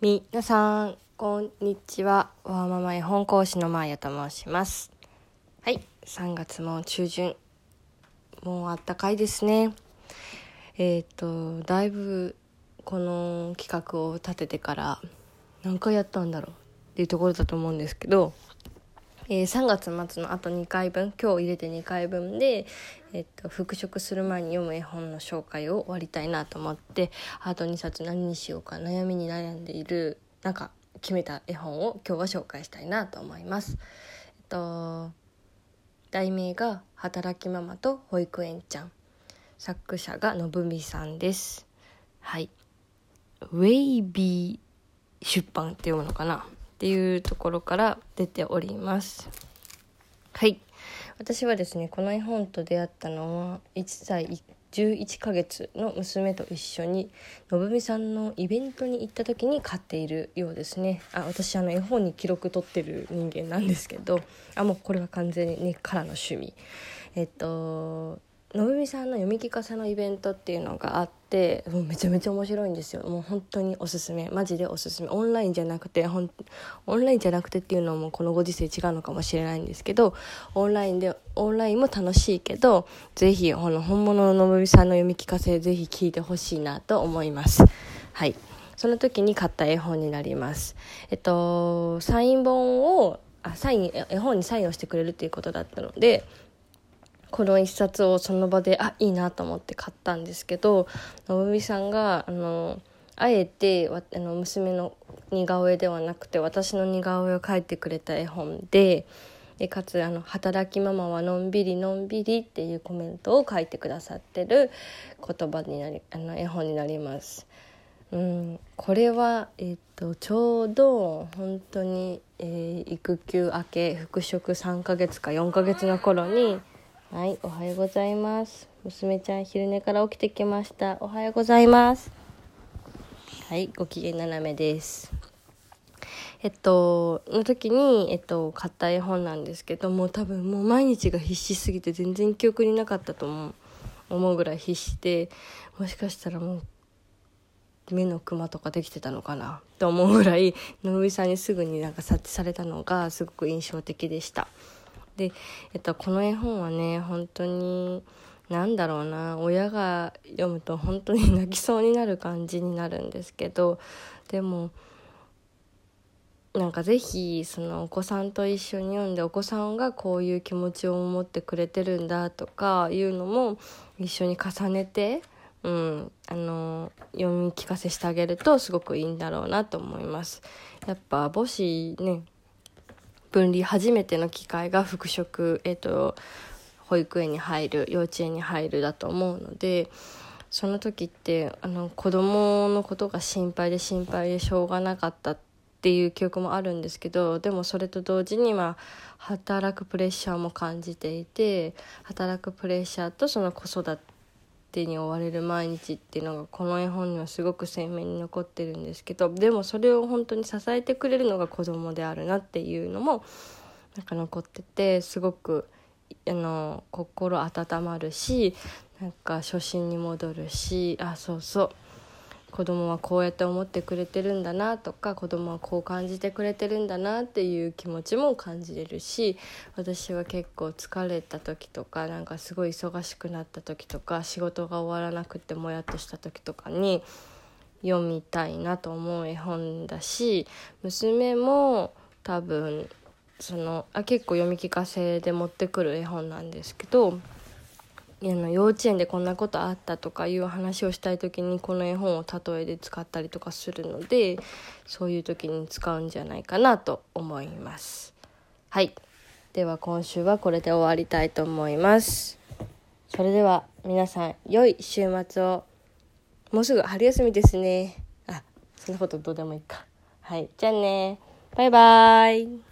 [0.00, 2.30] みなさんこんにちは。
[2.42, 4.90] わーママ絵本講師のまーやと申します。
[5.62, 5.80] はい。
[6.04, 7.36] 3月も中旬。
[8.42, 9.72] もうあったかいですね。
[10.76, 12.34] えっ、ー、とだいぶ
[12.84, 15.00] この企画を立ててから
[15.62, 16.54] 何回やったんだろうっ
[16.94, 18.32] ていうところだと思うんですけど
[19.32, 22.66] えー、3月末のあと2回分今日入れて2回分で、
[23.12, 33.78] えっと、復職する前に読む絵本の紹介を終わりたいなと思ってあと2冊何にしようか悩みに悩んでいるなんか決めた絵本を今日は紹介したいなと思います。
[34.26, 35.12] えっと
[36.10, 38.90] 題名が「働きママと保育園ちゃん」
[39.58, 41.68] 作者がのぶみさんです。
[42.18, 42.50] はい。
[43.52, 46.44] ウェイビー出版って読むのかな？
[46.80, 49.28] っていうところから出ております。
[50.32, 50.58] はい。
[51.18, 54.40] 私はですねこの絵本と出会ったのは1歳
[54.72, 57.10] 11ヶ月の娘と一緒に
[57.50, 61.02] のぶみさんのイベントに行った時に買っているようですね。
[61.12, 64.22] あ私あの絵本に記録取ってる人間なんですけど
[64.54, 66.54] あもうこれは完全に根っからの趣味。
[67.14, 68.20] えっと
[68.54, 73.02] のぶみさんの読み聞かせのイベントっていうのがあってもうめちゃめちゃ面白いんですよ。
[73.08, 74.28] もう本当におすすめ。
[74.30, 75.08] マジでおすすめ。
[75.08, 76.30] オンラインじゃなくてほん
[76.86, 80.14] オンラインじゃなくてっていうのもこのご時世違うのかもしれないんですけど
[80.54, 87.64] オンラインでオンラインも楽しいけどぜひこの本物ののぶみさんの読み聞かせぜひ聞いてほしいなと思います。
[88.12, 88.34] はい。
[88.76, 90.74] その時に買った絵本になります。
[91.10, 96.24] えっとサイン本をあサイン絵本にサインをしてくれるっていうことだったので
[97.30, 100.86] この一冊をその場であいいなと思って買ったんですけど
[101.28, 102.80] のぶみさんがあの
[103.16, 104.94] あえてあの娘の
[105.30, 109.06] 似顔絵ではなくて私の似顔絵を描いてくれた絵本で
[109.68, 114.70] かつあの「働きママはのんびりのんびり」っていうコメントを書いてくださってる
[115.26, 117.46] 言葉になりあの絵本になります。
[118.12, 126.60] うん、これは、えーと、ちょうど本当に、えー、育休明け復職3ヶ月か4ヶ月の頃に
[127.12, 128.68] はい、おはようございます。
[128.84, 130.96] 娘ちゃん昼寝から起きてきました。
[131.00, 132.12] おはようございます。
[133.48, 135.12] はい、ご機嫌斜めです。
[136.40, 143.54] えっと、の時に、えっと、買った絵本なんですけども、多分もう毎日が必死すぎて全然記憶になかったと思う、
[144.08, 145.30] 思うぐらい必死で、
[145.80, 146.62] もしかしたらもう、
[147.92, 150.54] 目のクマとかできてたのかなと思うぐらい、
[150.84, 154.46] のぶみさんにすぐになんか察知されたのがすごく印象的でした。
[155.20, 155.32] で、
[155.74, 158.02] えっと、この絵本はね本当に
[158.48, 163.78] 何だろうな親が読むと本当に 泣きそうになる感じになるんですけど
[164.28, 164.70] でも
[166.54, 173.58] なんか是非そのお子さんと一緒に読んでお子さんがこういう気持ちを持ってくれてるんだとかいうのも
[173.98, 175.20] 一緒に重ねて、
[175.62, 180.42] うん、あの読み聞かせしてあげるとすごくいいんだろうなと思います。
[180.86, 182.22] やっぱ母子ね
[183.30, 186.14] 分離初めての機会が復職、えっ、と、
[186.90, 189.88] 保育園に入る幼稚園に入るだと思うので
[190.50, 195.38] その時ってあの子供のことが心配で心配でしょうがなかったっ
[195.80, 198.76] ていう記憶もあるんですけどでもそれと同時にまあ
[199.18, 204.19] 働くプレッシャーも感じていて働くプレッシャーとその子育て
[204.72, 213.24] 手に追われる毎日っていうのがこの絵本にはすごく鮮明に残ってるんですけどでもそれを本当に支えてくれるのが子供であるなっていうのも
[213.96, 215.68] なんか残っててすごく
[216.28, 218.54] あの心温まるし
[219.00, 221.70] なんか初心に戻るしあそうそう。
[222.50, 229.38] 子供はこうやって思ってくれてるんだなとか子供はこう感じてくれてるんだなっていう気持ちも感じれるし
[229.76, 237.02] 私は結構疲れた時とかなんかすごい忙しくなった時とか仕事が終わらなくてもやっとした時とかに
[237.82, 240.46] 読みたいなと思う絵本だし
[240.82, 242.88] 娘も多分
[243.38, 247.18] そのあ結構読み聞かせで持ってくる絵本なんですけど
[248.22, 254.38] の幼稚園でこんなことあったとかいう話をしたい時にこの絵本を例えで使ったりとかするので
[254.86, 258.14] そういう時に使うんじゃないかなと思います。
[258.68, 258.94] はい。
[259.52, 262.38] では今週はこれで終わりたいと思います。
[263.08, 265.64] それでは皆さん良い週末を。
[266.52, 268.04] もうすぐ春休みですね。
[268.26, 268.42] あ
[268.76, 269.84] そんなことどうでもいいか。
[270.20, 270.48] はい。
[270.58, 271.18] じゃあね。
[271.56, 272.69] バイバーイ。